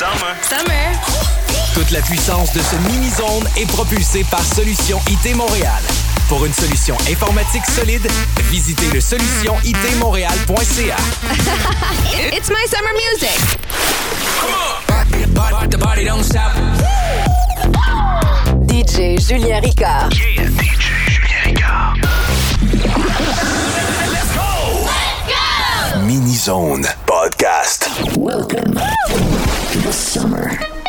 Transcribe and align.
Summer. 0.00 0.34
Summer. 0.40 0.92
Toute 1.74 1.90
la 1.90 2.00
puissance 2.00 2.54
de 2.54 2.60
ce 2.60 2.74
mini-zone 2.90 3.46
est 3.58 3.66
propulsée 3.66 4.24
par 4.30 4.42
Solution 4.42 4.98
IT 5.06 5.36
Montréal. 5.36 5.82
Pour 6.26 6.46
une 6.46 6.54
solution 6.54 6.96
informatique 7.06 7.66
solide, 7.66 8.08
visitez 8.44 8.88
le 8.94 9.00
solutionitmontréal.ca. 9.02 10.96
It's 12.32 12.48
my 12.48 12.64
summer 12.66 12.94
music. 12.94 13.38
DJ 18.66 19.20
Julien 19.20 19.60
Ricard. 19.60 20.10
DJ 20.12 20.48
Julien 20.48 21.42
Ricard. 21.44 21.96
Let's 24.10 24.32
go! 24.34 24.86
Let's 24.86 25.92
go! 25.92 26.00
Mini 26.06 26.36
Zone 26.36 26.86
Podcast. 27.04 27.90
Welcome. 28.16 28.80
the 29.82 29.92
summer. 29.92 30.79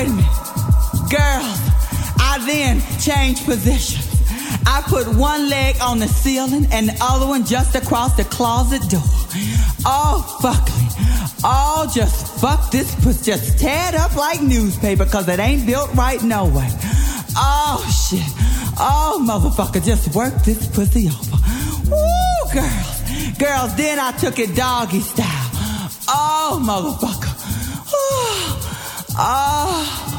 Wait. 0.00 0.08
Girls, 1.10 1.60
I 2.16 2.42
then 2.46 2.80
changed 2.98 3.44
positions. 3.44 4.08
I 4.64 4.82
put 4.86 5.06
one 5.14 5.50
leg 5.50 5.76
on 5.82 5.98
the 5.98 6.08
ceiling 6.08 6.66
and 6.72 6.88
the 6.88 6.96
other 7.02 7.26
one 7.26 7.44
just 7.44 7.74
across 7.74 8.16
the 8.16 8.24
closet 8.24 8.80
door. 8.88 9.02
Oh, 9.84 9.84
all 9.84 10.22
fucking, 10.40 10.86
all 11.44 11.84
oh, 11.84 11.92
just 11.94 12.40
fuck 12.40 12.70
this, 12.70 12.94
just 13.22 13.58
tear 13.58 13.94
up 13.96 14.16
like 14.16 14.40
newspaper 14.40 15.04
because 15.04 15.28
it 15.28 15.38
ain't 15.38 15.66
built 15.66 15.92
right 15.94 16.22
no 16.22 16.46
way. 16.46 16.68
Oh 17.36 17.84
shit. 18.08 18.24
Oh 18.78 19.22
motherfucker, 19.22 19.84
just 19.84 20.14
work 20.14 20.32
this 20.44 20.66
pussy 20.68 21.08
over. 21.08 21.36
Woo, 21.90 22.52
girls. 22.54 23.36
Girls, 23.38 23.76
then 23.76 23.98
I 23.98 24.12
took 24.12 24.38
it 24.38 24.56
doggy 24.56 25.00
style. 25.00 25.50
Oh 26.08 26.58
motherfucker. 26.64 27.19
Ah. 29.22 30.09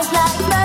eyes 0.00 0.40
like. 0.48 0.59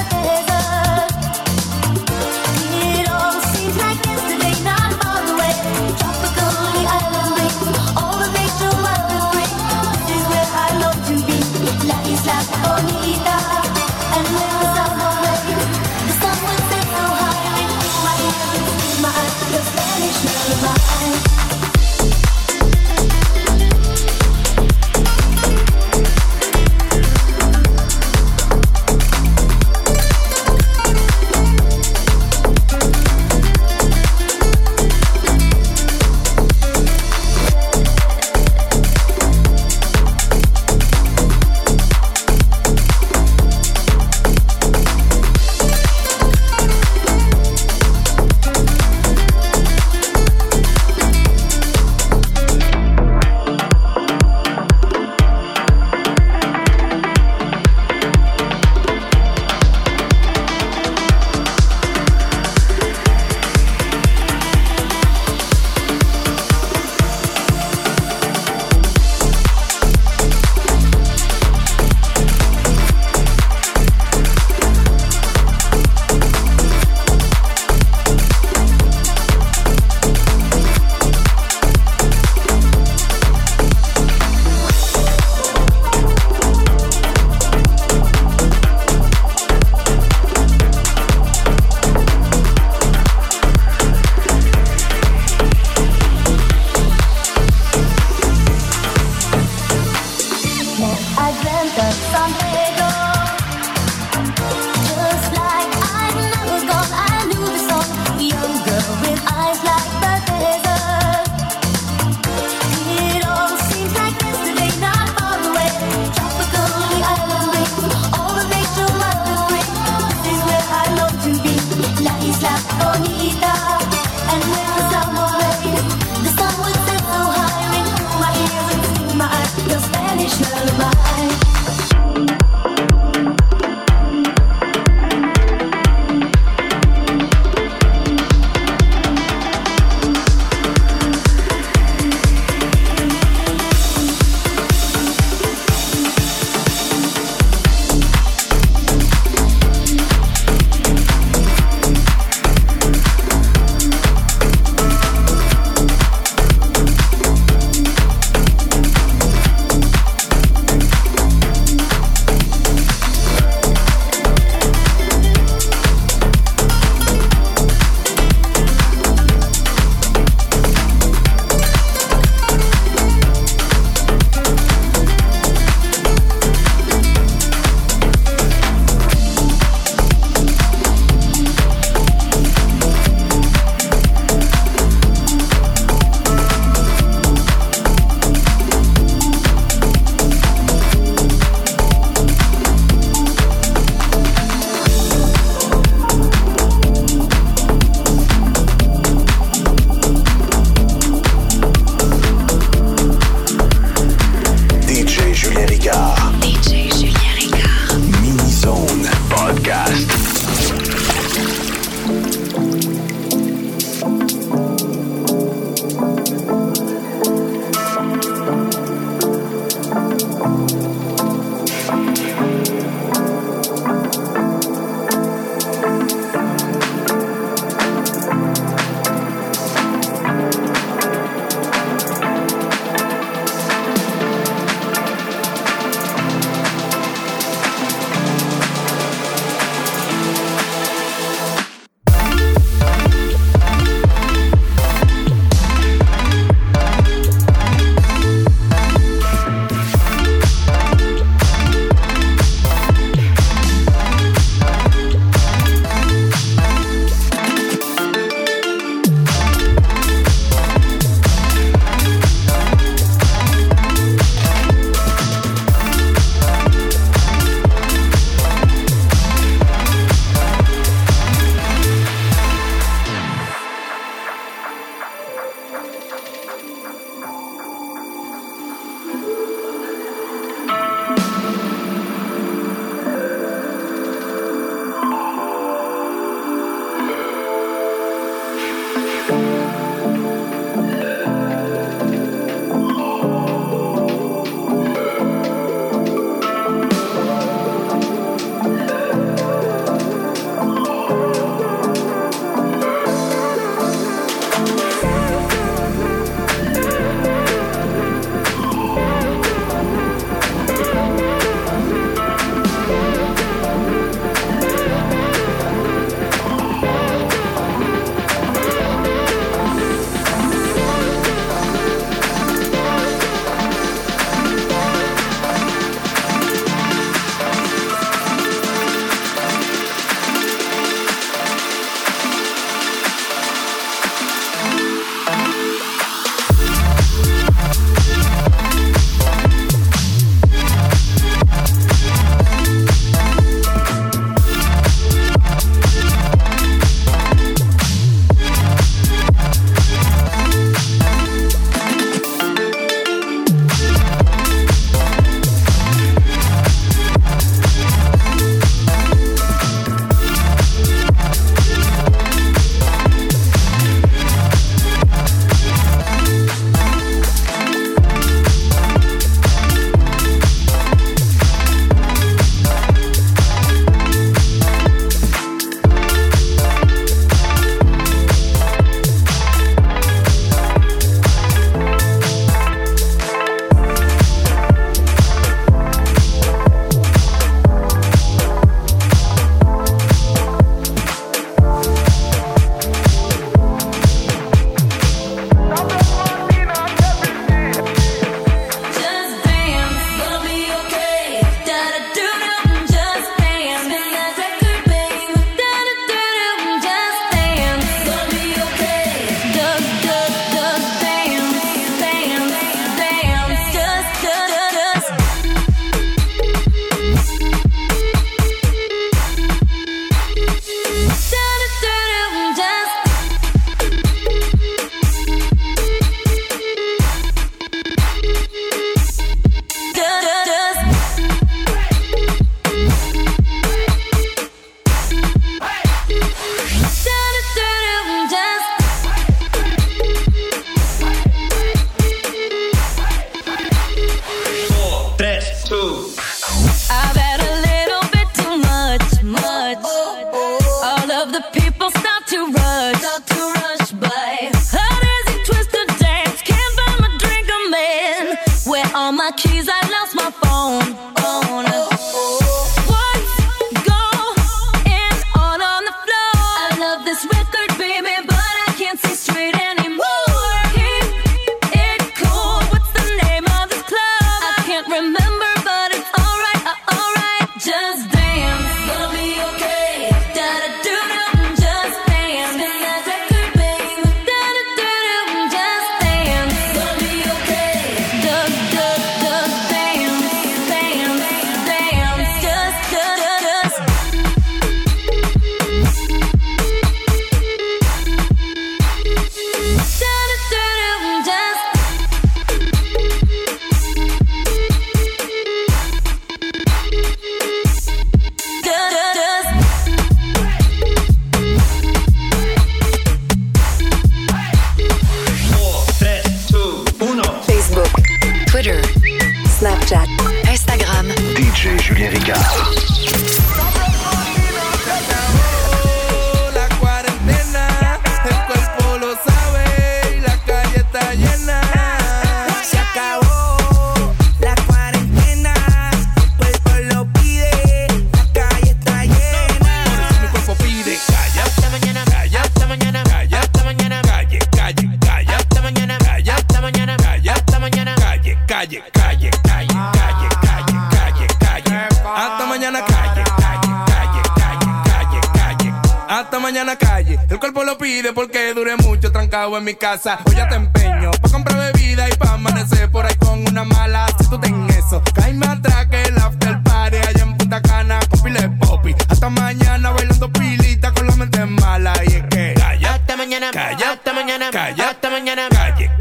mi 559.66 559.74
casa. 559.74 560.20
Hoy 560.26 560.36
ya 560.36 560.48
te 560.48 560.56
empeño 560.56 561.10
pa' 561.20 561.30
comprar 561.30 561.74
bebida 561.74 562.08
y 562.08 562.12
pa' 562.14 562.34
amanecer 562.34 562.90
por 562.92 563.04
ahí 563.04 563.16
con 563.16 563.48
una 563.48 563.64
mala. 563.64 564.06
Si 564.20 564.30
tú 564.30 564.40
ten 564.40 564.70
eso, 564.70 565.02
caíme 565.16 565.48
atrás 565.48 565.88
que 565.88 566.04
el 566.04 566.18
after 566.20 566.62
party 566.62 566.98
allá 566.98 567.24
en 567.24 567.36
Punta 567.36 567.60
Cana 567.62 568.00
con 568.08 568.22
pile 568.22 568.48
popi. 568.60 568.96
Hasta 569.10 569.28
mañana 569.30 569.90
bailando 569.90 570.32
pilita 570.32 570.92
con 570.92 571.08
la 571.08 571.16
mente 571.16 571.44
mala. 571.46 571.94
Y 572.06 572.14
es 572.14 572.24
que, 572.30 572.54
calla, 572.56 572.94
hasta 572.94 573.18
mañana, 573.18 573.50
calla, 573.52 573.92
hasta 573.94 574.14
mañana, 574.14 574.52
calla, 574.52 574.90
hasta 574.92 575.10
mañana, 575.10 575.50
calle 575.50 575.95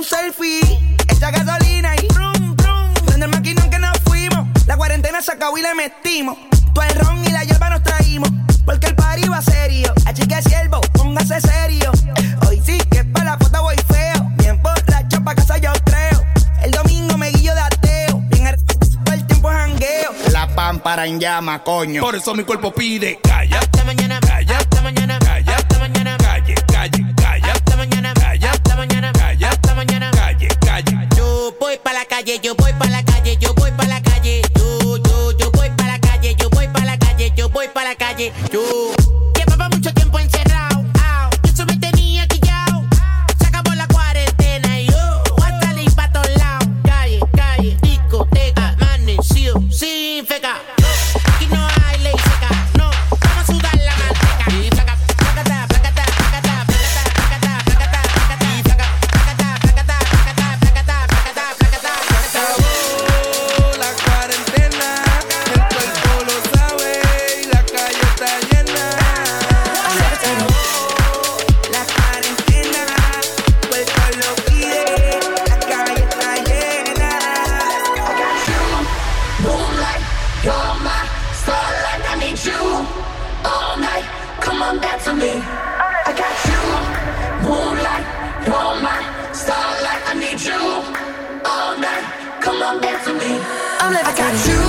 un 0.00 0.04
selfie, 0.04 0.60
echa 1.08 1.30
gasolina 1.30 1.94
y 1.96 2.08
rum, 2.14 2.56
rum. 2.56 2.94
Donde 3.04 3.26
el 3.26 3.30
maquinón 3.30 3.68
que 3.68 3.78
nos 3.78 3.98
fuimos, 4.06 4.48
la 4.66 4.74
cuarentena 4.78 5.20
se 5.20 5.32
acabó 5.32 5.58
y 5.58 5.62
le 5.62 5.74
metimos. 5.74 6.38
Todo 6.72 6.84
el 6.84 6.94
ron 6.94 7.22
y 7.26 7.30
la 7.30 7.44
hierba 7.44 7.68
nos 7.68 7.82
traímos, 7.82 8.30
porque 8.64 8.86
el 8.86 8.94
party 8.94 9.28
va 9.28 9.42
serio. 9.42 9.92
Así 10.06 10.26
que 10.26 10.40
siervo, 10.40 10.80
póngase 10.94 11.38
serio. 11.42 11.92
Hoy 12.48 12.62
sí 12.64 12.78
que 12.90 13.04
para 13.04 13.32
la 13.32 13.38
foto 13.38 13.62
voy 13.62 13.76
feo, 13.88 14.30
bien 14.38 14.62
borracho 14.62 15.22
pa' 15.22 15.34
casa 15.34 15.58
yo 15.58 15.72
creo. 15.84 16.24
El 16.62 16.70
domingo 16.70 17.18
me 17.18 17.30
guillo 17.30 17.54
de 17.54 17.60
ateo, 17.60 18.22
bien 18.30 18.46
el 18.46 19.26
tiempo 19.26 19.50
jangueo. 19.50 20.14
La 20.32 20.48
pámpara 20.54 21.06
en 21.06 21.20
llama, 21.20 21.62
coño. 21.62 22.00
Por 22.00 22.16
eso 22.16 22.34
mi 22.34 22.44
cuerpo 22.44 22.72
pide, 22.72 23.18
calla 23.22 23.60
I 85.22 86.14
got 86.16 86.32
you. 86.48 86.60
Moonlight, 87.46 88.06
moonlight, 88.48 89.36
starlight. 89.36 90.02
I 90.06 90.14
need 90.14 90.40
you 90.40 90.56
all 91.44 91.76
night. 91.78 92.40
Come 92.40 92.62
on, 92.62 92.80
dance 92.80 93.06
with 93.06 93.18
me. 93.18 93.38
I'm 93.80 93.92
never 93.92 94.16
got 94.16 94.46
you. 94.48 94.59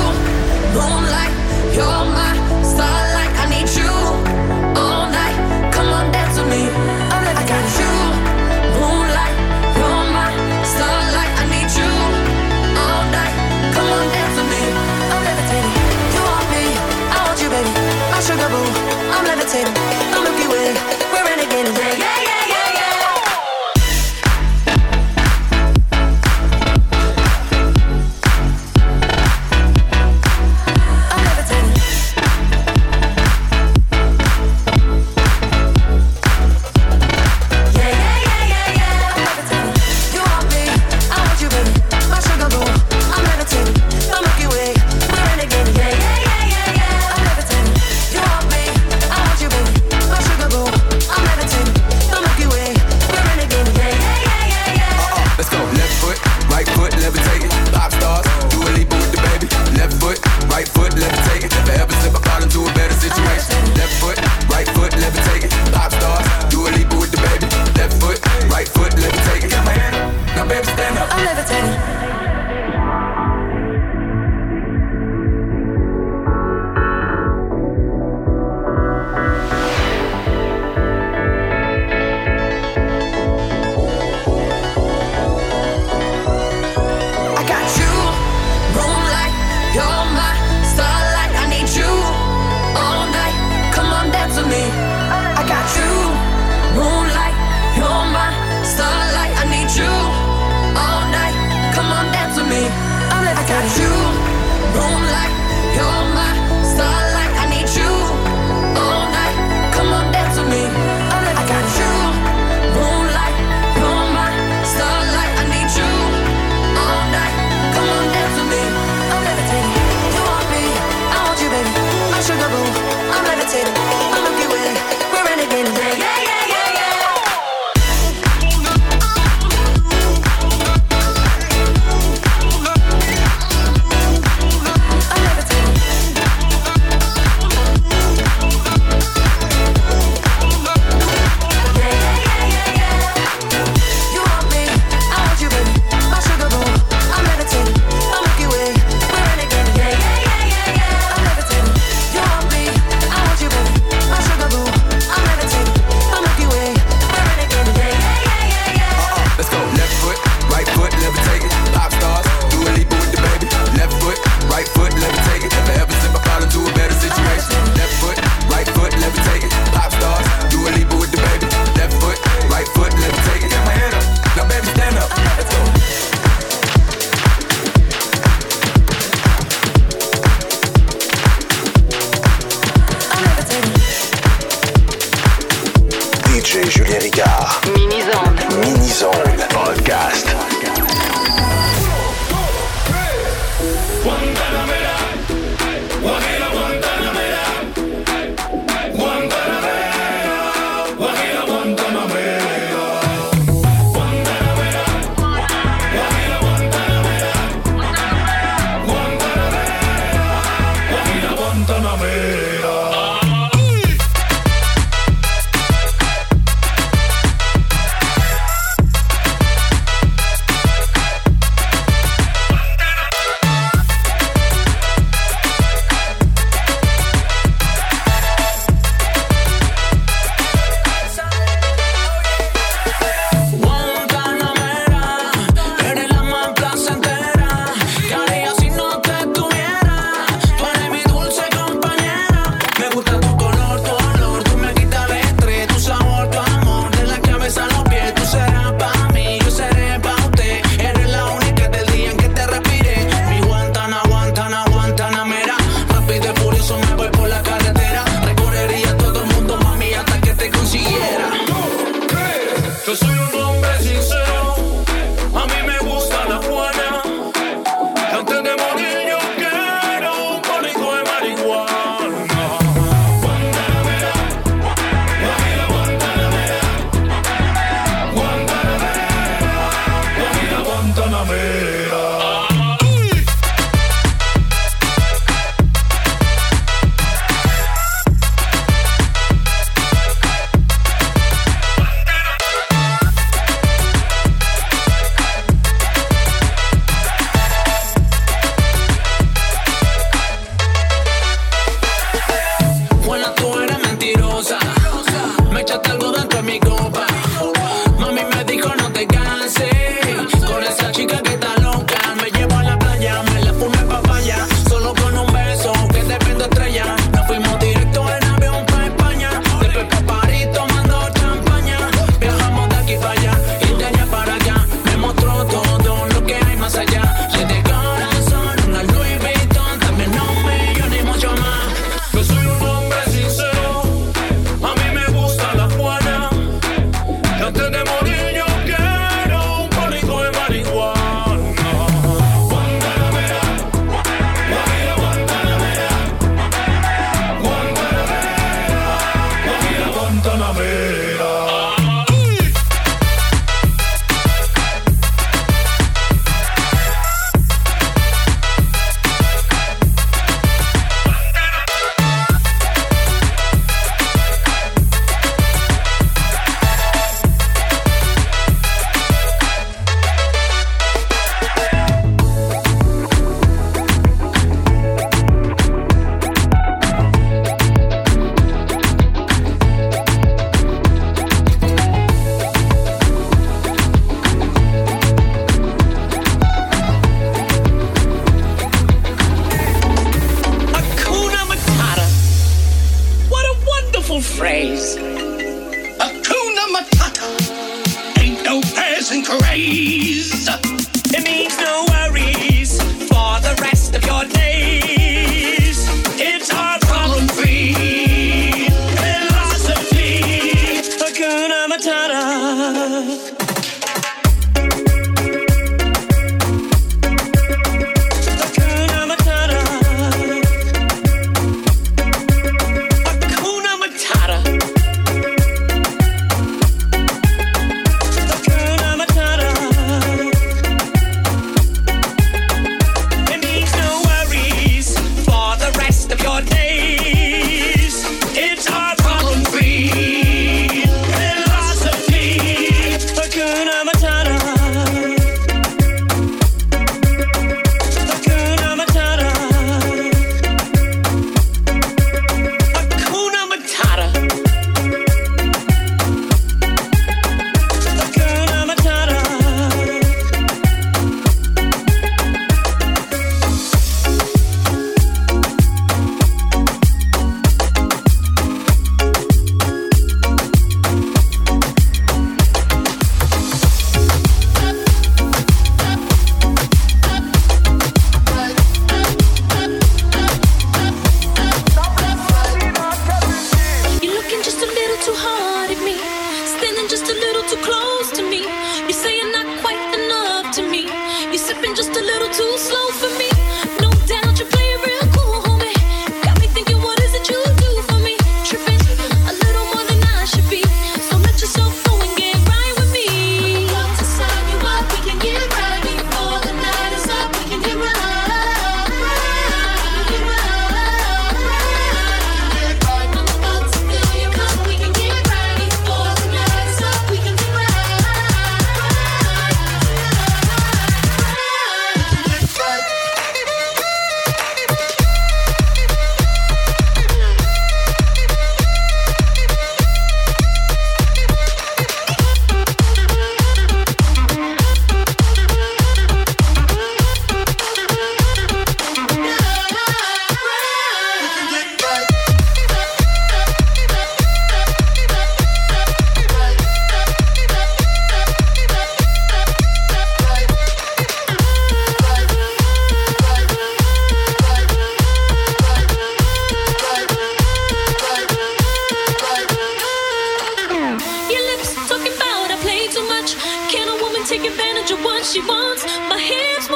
She 565.32 565.39
wants? 565.39 565.86
My 566.10 566.20
hips 566.20 566.70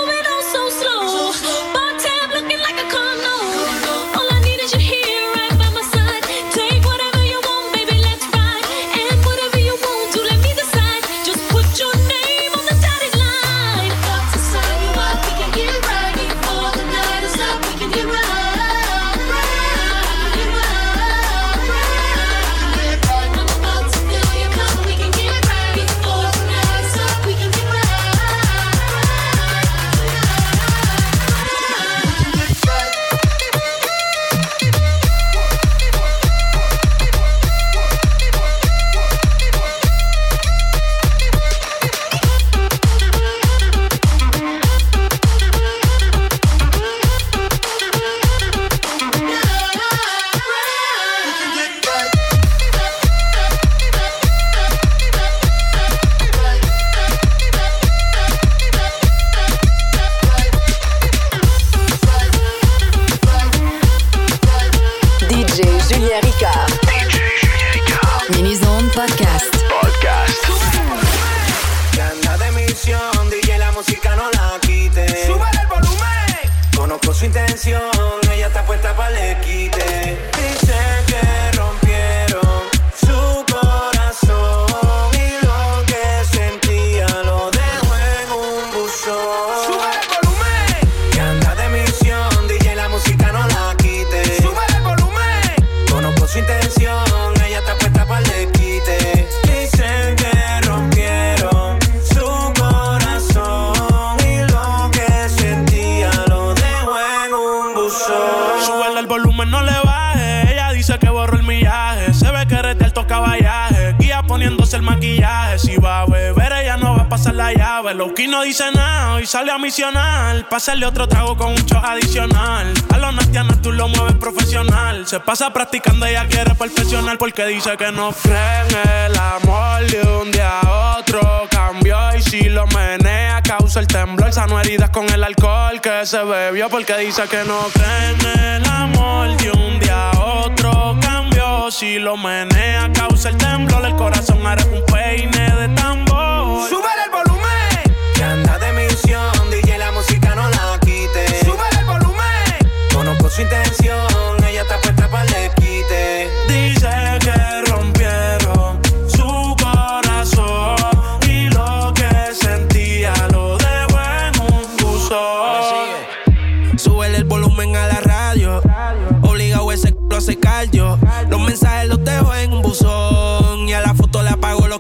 el 114.76 114.82
maquillaje. 114.82 115.60
Si 115.60 115.78
va 115.78 116.02
a 116.02 116.06
beber, 116.06 116.54
ella 116.54 116.78
no 116.78 116.96
va 116.96 117.04
a 117.04 117.10
pasar 117.10 117.36
la 117.36 117.54
llave. 117.54 117.94
Loki 117.94 118.28
no 118.28 118.44
dice 118.44 118.72
nada 118.72 119.22
y 119.22 119.26
sale 119.26 119.52
a 119.52 119.58
misionar. 119.58 120.48
Pásale 120.50 120.86
otro 120.86 121.08
trago 121.08 121.36
con 121.38 121.52
un 121.52 121.66
shot 121.66 121.84
adicional. 121.84 122.74
A 122.94 122.98
los 122.98 123.14
nasty 123.14 123.26
Tatiana, 123.28 123.62
tú 123.62 123.72
lo 123.72 123.88
mueves 123.88 124.16
profesional. 124.16 125.08
Se 125.08 125.20
pasa 125.20 125.52
practicando, 125.52 126.06
ella 126.06 126.28
quiere 126.28 126.54
perfeccionar 126.56 127.18
porque 127.18 127.46
dice 127.46 127.76
que 127.78 127.92
no 127.92 128.12
cree 128.12 128.62
en 128.70 129.12
el 129.12 129.18
amor 129.18 129.86
de 129.88 130.02
un 130.22 130.32
día 130.32 130.60
a 130.60 130.98
otro. 131.00 131.48
Cambió 131.50 131.98
y 132.16 132.22
si 132.22 132.44
lo 132.44 132.68
menea, 132.68 133.25
causa 133.46 133.80
el 133.80 133.88
temblor. 133.88 134.34
Sano 134.34 134.60
heridas 134.60 134.90
con 134.90 135.10
el 135.10 135.24
alcohol 135.24 135.80
que 135.82 136.06
se 136.06 136.24
bebió 136.24 136.70
porque 136.70 136.98
dice 136.98 137.24
que 137.30 137.44
no 137.46 137.60
cree 137.74 138.10
en 138.12 138.40
el 138.40 138.66
amor 138.66 139.36
de 139.38 139.52
un 139.52 139.80
día 139.80 140.12
a 140.12 140.20
otro. 140.20 140.98
Cambió 141.02 141.70
si 141.72 142.00
lo 142.00 142.18
menea, 142.18 142.92
causa 142.94 143.30
el 143.30 143.38
temblor. 143.38 143.86
El 143.86 143.96
corazón 143.96 144.46
hará 144.46 144.64
un 144.66 144.84
peine 144.86 145.52
de 145.56 145.70
tambor. 145.76 146.70
Sube 146.70 146.88
el 147.06 147.12
volumen. 147.12 147.96
Que 148.16 148.24
anda 148.24 148.58
de 148.60 148.72
misión, 148.74 149.32
DJ 149.52 149.78
la 149.78 149.92
música 149.92 150.36
no 150.36 150.50
la 150.50 150.80
quite. 150.80 151.46
Sube 151.46 151.64
el 151.80 151.86
volumen. 151.86 152.72
Conozco 152.94 153.30
su 153.30 153.42
intención, 153.42 154.45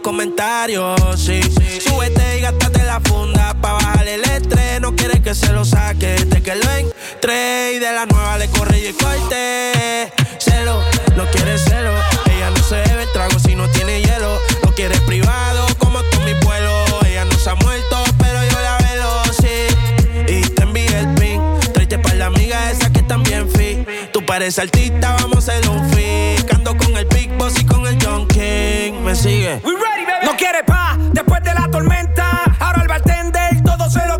comentarios. 0.05 1.01
Sí, 1.17 1.41
Súbete 1.79 2.37
y 2.37 2.41
gástate 2.41 2.83
la 2.83 2.99
funda. 2.99 3.55
Pa' 3.59 3.73
bajarle 3.73 4.13
el 4.13 4.23
estrés. 4.23 4.79
No 4.79 4.95
quiere 4.95 5.19
que 5.19 5.33
se 5.33 5.51
lo 5.51 5.65
saque. 5.65 6.09
Desde 6.09 6.43
que 6.43 6.53
lo 6.53 6.69
entré. 6.73 7.73
Y 7.73 7.79
de 7.79 7.91
la 7.91 8.05
nueva 8.05 8.37
le 8.37 8.47
corre 8.49 8.77
y 8.77 8.93
corte. 8.93 10.13
Celo, 10.37 10.79
no 11.17 11.25
quiere 11.31 11.57
celo. 11.57 11.91
Ella 12.31 12.51
no 12.51 12.61
se 12.61 12.75
bebe 12.75 13.07
trago 13.13 13.39
si 13.39 13.55
no 13.55 13.67
tiene 13.71 14.03
hielo. 14.03 14.39
Lo 14.63 14.75
quiere 14.75 14.95
privado 15.07 15.65
como 15.79 15.97
con 16.11 16.23
mi 16.23 16.33
vuelo. 16.45 16.85
Ella 17.07 17.25
no 17.25 17.39
se 17.39 17.49
ha 17.49 17.55
muerto, 17.55 18.03
pero 18.19 18.39
yo 18.51 18.59
la 18.61 18.77
velo, 18.77 19.23
sí. 19.41 20.31
Y 20.31 20.41
te 20.41 20.61
envié 20.61 20.99
el 20.99 21.15
pin. 21.15 21.41
Tráete 21.73 21.97
para 21.97 22.13
la 22.13 22.25
amiga 22.27 22.69
esa 22.69 22.93
que 22.93 23.01
también 23.01 23.49
fi. 23.49 23.83
Tú 24.13 24.23
pareces 24.23 24.59
artista, 24.59 25.15
vamos 25.19 25.49
a 25.49 25.53
hacer 25.53 25.67
un 25.67 25.89
fi. 25.89 26.35
Ando 26.53 26.77
con 26.77 26.95
el 26.95 27.07
Big 27.45 27.53
Boss 27.53 27.61
y 27.61 27.65
con 27.65 27.85
el 27.85 27.97
John 28.03 28.27
King. 28.27 29.03
Me 29.03 29.15
sigue. 29.15 29.61
We 29.63 29.73
ready, 29.73 30.05
baby. 30.05 30.25
No 30.25 30.35
quiere 30.35 30.63
pa' 30.63 30.97
después 31.13 31.43
de 31.43 31.53
la 31.53 31.69
tormenta. 31.69 32.55
Ahora 32.59 32.81
el 32.81 32.87
bartender 32.87 33.61
todo 33.63 33.89
se 33.89 34.05
lo 34.07 34.19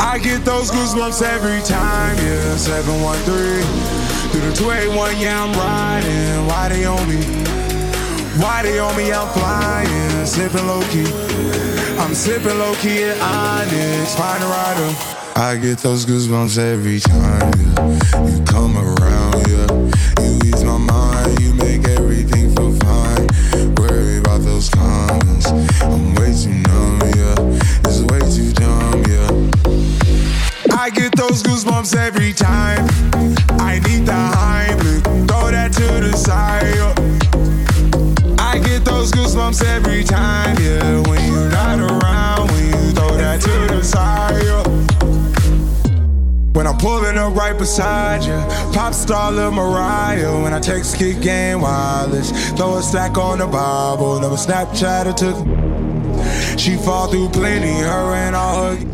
I 0.00 0.18
get 0.18 0.44
those 0.44 0.70
goosebumps 0.70 1.22
every 1.22 1.62
time, 1.62 2.16
yeah. 2.18 2.56
713 2.56 3.64
through 4.30 4.50
the 4.50 4.56
281, 4.56 5.20
yeah, 5.20 5.42
I'm 5.42 5.52
riding. 5.54 6.46
Why 6.46 6.68
they 6.68 6.84
on 6.84 7.08
me? 7.08 7.22
Why 8.42 8.62
they 8.62 8.78
on 8.78 8.96
me? 8.96 9.12
I'm 9.12 9.28
flying, 9.32 10.26
sipping 10.26 10.66
low 10.66 10.82
key. 10.90 11.06
I'm 11.98 12.14
sipping 12.14 12.58
low 12.58 12.74
key 12.76 13.04
at 13.04 13.20
Onyx, 13.20 14.14
find 14.14 14.42
a 14.42 14.46
rider. 14.46 14.94
I 15.36 15.56
get 15.56 15.78
those 15.78 16.04
goosebumps 16.04 16.58
every 16.58 17.00
time, 17.00 17.52
yeah. 17.58 18.26
You 18.26 18.44
come 18.44 18.76
around, 18.76 19.46
yeah. 19.48 19.70
You 20.22 20.38
ease 20.44 20.64
my 20.64 20.78
mind, 20.78 21.40
you 21.40 21.53
goosebumps 31.84 31.96
every 31.96 32.32
time. 32.32 32.86
I 33.60 33.78
need 33.80 34.06
the 34.06 34.12
Heimlich, 34.12 35.28
throw 35.28 35.50
that 35.50 35.72
to 35.72 36.00
the 36.00 36.16
side. 36.16 36.64
I 38.38 38.58
get 38.58 38.84
those 38.84 39.12
goosebumps 39.12 39.64
every 39.64 40.04
time, 40.04 40.56
yeah. 40.60 41.00
When 41.08 41.24
you're 41.30 41.50
not 41.50 41.78
around, 41.78 42.50
when 42.50 42.66
you 42.66 42.92
throw 42.92 43.16
that 43.16 43.40
to 43.42 43.74
the 43.74 43.82
side. 43.82 44.32
When 46.54 46.66
I'm 46.66 46.78
pulling 46.78 47.18
up 47.18 47.34
right 47.34 47.56
beside 47.58 48.22
you, 48.22 48.38
pop 48.72 48.94
star 48.94 49.32
Lil 49.32 49.50
Mariah. 49.50 50.42
When 50.42 50.54
I 50.54 50.60
text 50.60 50.96
kick 50.96 51.20
game 51.20 51.60
wireless, 51.60 52.30
throw 52.52 52.76
a 52.76 52.82
stack 52.82 53.18
on 53.18 53.38
the 53.38 53.46
Bible, 53.46 54.20
never 54.20 54.36
Snapchat 54.36 55.06
or 55.06 55.12
took. 55.12 56.58
She 56.58 56.76
fall 56.76 57.08
through 57.08 57.30
plenty, 57.30 57.80
her 57.80 58.14
and 58.14 58.36
all 58.36 58.76
her. 58.76 58.93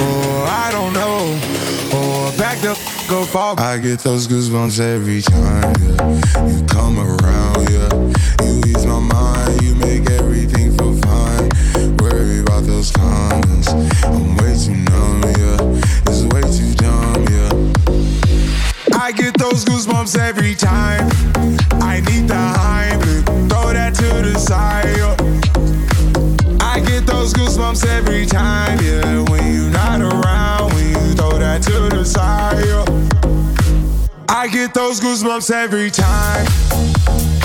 or 0.00 0.46
I 0.46 0.68
don't 0.72 0.92
know. 0.92 1.38
Or 1.96 2.32
back 2.36 2.58
the 2.58 2.74
go 3.08 3.24
fall. 3.24 3.58
I 3.60 3.78
get 3.78 4.00
those 4.00 4.26
goosebumps 4.26 4.80
every 4.80 5.22
time, 5.22 5.74
yeah. 5.80 6.46
You 6.46 6.64
come 6.66 6.98
around, 6.98 7.70
yeah. 7.70 7.92
You 8.44 8.60
ease 8.66 8.86
my 8.86 8.98
mind, 9.00 9.62
you 9.62 9.74
make 9.74 10.10
everything 10.10 10.76
feel 10.76 10.94
fine. 11.02 11.48
Worry 11.98 12.40
about 12.40 12.64
those 12.64 12.90
comments. 12.90 13.68
I'm 14.04 14.36
way 14.36 14.56
too 14.56 14.76
numb, 14.90 15.22
yeah. 15.22 16.10
It's 16.10 16.22
way 16.32 16.42
too 16.42 16.74
dumb, 16.74 17.24
yeah. 17.30 18.98
I 18.98 19.12
get 19.12 19.38
those 19.38 19.64
goosebumps 19.64 20.18
every 20.18 20.54
time. 20.54 21.15
Those 34.86 35.00
goosebumps 35.00 35.50
every 35.50 35.90
time. 35.90 37.35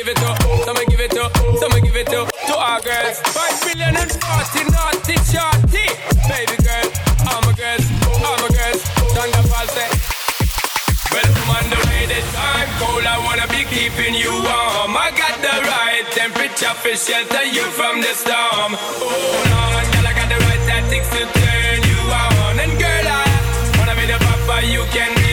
Give 0.00 0.08
it 0.08 0.16
to, 0.16 0.72
me 0.72 0.86
give 0.88 1.00
it 1.00 1.10
to, 1.12 1.28
me 1.76 1.80
give 1.84 1.94
it 1.94 2.06
to, 2.08 2.24
to 2.24 2.54
our 2.56 2.80
girls. 2.80 3.20
Five 3.36 3.52
million 3.68 3.92
and 4.00 4.08
forty 4.08 4.64
naughty 4.72 5.20
shorty. 5.28 5.84
Baby 6.24 6.56
girl, 6.64 6.88
all 7.28 7.44
my 7.44 7.52
girls, 7.52 7.84
all 8.24 8.40
my 8.40 8.48
girls. 8.48 8.80
Sean 9.12 9.28
da 9.28 9.44
Paul 9.44 9.68
say. 9.68 9.92
Well, 11.12 11.20
I'm 11.20 11.52
on 11.52 11.64
the 11.68 11.80
way 11.92 12.08
this 12.08 12.24
time 12.32 12.68
cold. 12.80 13.04
I 13.04 13.20
wanna 13.28 13.44
be 13.52 13.68
keeping 13.68 14.16
you 14.16 14.32
warm. 14.40 14.96
I 14.96 15.12
got 15.20 15.36
the 15.44 15.68
right 15.68 16.08
temperature 16.16 16.72
for 16.80 16.96
shelter 16.96 17.44
you 17.44 17.68
from 17.76 18.00
the 18.00 18.16
storm. 18.16 18.80
Hold 18.80 19.52
on, 19.52 19.84
girl, 19.92 20.08
I 20.08 20.12
got 20.16 20.32
the 20.32 20.40
right 20.48 20.64
tactics 20.64 21.12
to 21.12 21.28
turn 21.28 21.84
you 21.84 22.00
on. 22.08 22.56
And 22.56 22.72
girl, 22.80 23.04
I 23.04 23.28
wanna 23.76 23.92
be 24.00 24.08
the 24.08 24.16
papa, 24.16 24.64
you 24.64 24.80
can 24.96 25.12
be 25.20 25.29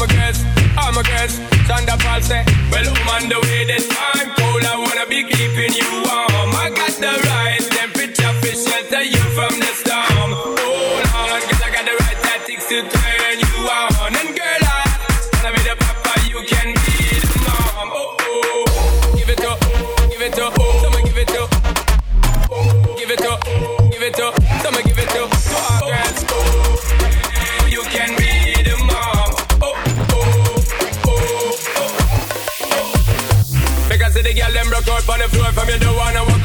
all 0.00 0.06
my 0.06 0.14
girls, 0.14 0.44
all 0.78 0.92
my 0.92 1.02
girls. 1.02 1.38
Sean 1.66 1.84
da 1.84 1.96
Paul 1.98 2.22
say, 2.22 2.44
well, 2.72 2.88
I'm 2.88 3.24
on 3.24 3.28
the 3.28 3.38
way 3.40 3.64
this 3.64 3.86
time. 3.88 4.32
Cold, 4.36 4.64
I 4.64 4.76
wanna 4.76 5.06
be 5.08 5.24
keeping 5.24 5.72
you 5.74 5.90
warm. 6.04 6.54
I 6.56 6.70
got 6.74 6.92
the 6.92 7.12
right 7.28 7.60
temperature 7.60 8.32
for 8.40 8.54
shelter 8.54 9.02
you 9.02 9.20
from 9.36 9.58
the 9.60 9.72
storm. 9.76 10.59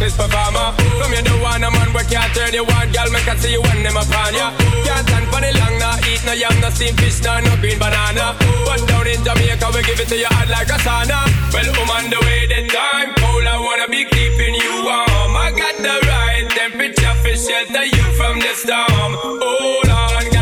This 0.05 0.15
performer. 0.15 0.69
From 1.01 1.11
you 1.17 1.23
don't 1.25 1.41
wanna 1.41 1.73
man 1.73 1.89
where 1.89 2.05
can't 2.05 2.29
turn 2.37 2.53
you 2.53 2.61
on, 2.61 2.87
girl. 2.93 3.09
Make 3.09 3.27
I 3.27 3.35
see 3.41 3.53
you 3.57 3.61
when 3.65 3.81
them 3.81 3.97
upon 3.97 4.33
ya. 4.37 4.53
Can't 4.85 5.01
stand 5.09 5.25
for 5.33 5.41
the 5.41 5.49
long, 5.57 5.75
nah 5.81 5.97
eat 6.05 6.21
no 6.25 6.33
yam, 6.37 6.53
no 6.61 6.69
steamed 6.69 6.97
fish, 7.01 7.19
no 7.25 7.41
no 7.41 7.57
green 7.57 7.79
banana. 7.81 8.37
But 8.65 8.85
down 8.85 9.07
in 9.09 9.21
Jamaica 9.25 9.67
we 9.73 9.81
give 9.81 9.99
it 9.99 10.07
to 10.13 10.17
you 10.17 10.29
hot 10.29 10.47
like 10.53 10.69
a 10.69 10.77
sauna. 10.85 11.25
Well, 11.49 11.69
I'm 11.81 11.89
on 11.89 12.05
the 12.13 12.19
way 12.21 12.45
the 12.45 12.69
time 12.69 13.17
cold, 13.17 13.45
I 13.49 13.57
wanna 13.57 13.87
be 13.89 14.05
keeping 14.05 14.53
you 14.53 14.73
warm. 14.85 15.33
I 15.33 15.49
got 15.57 15.75
the 15.81 15.95
right 16.05 16.45
temperature 16.53 17.15
for 17.25 17.35
shelter 17.35 17.85
you 17.89 18.05
from 18.13 18.37
the 18.45 18.53
storm. 18.61 19.11
Hold 19.41 19.89
on, 19.89 20.34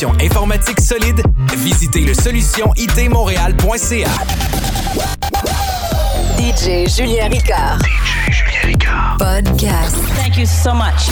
solution 0.00 0.18
informatique 0.20 0.80
solide, 0.80 1.22
visitez 1.58 2.00
le 2.00 2.14
solutionitmontréal.ca. 2.14 4.08
DJ 6.38 6.88
Julien 6.88 7.28
Ricard. 7.28 7.82
DJ 7.82 8.32
Julien 8.32 8.62
Ricard. 8.64 9.18
Podcast. 9.18 9.96
Thank 10.16 10.38
you 10.38 10.46
so 10.46 10.72
much. 10.72 11.10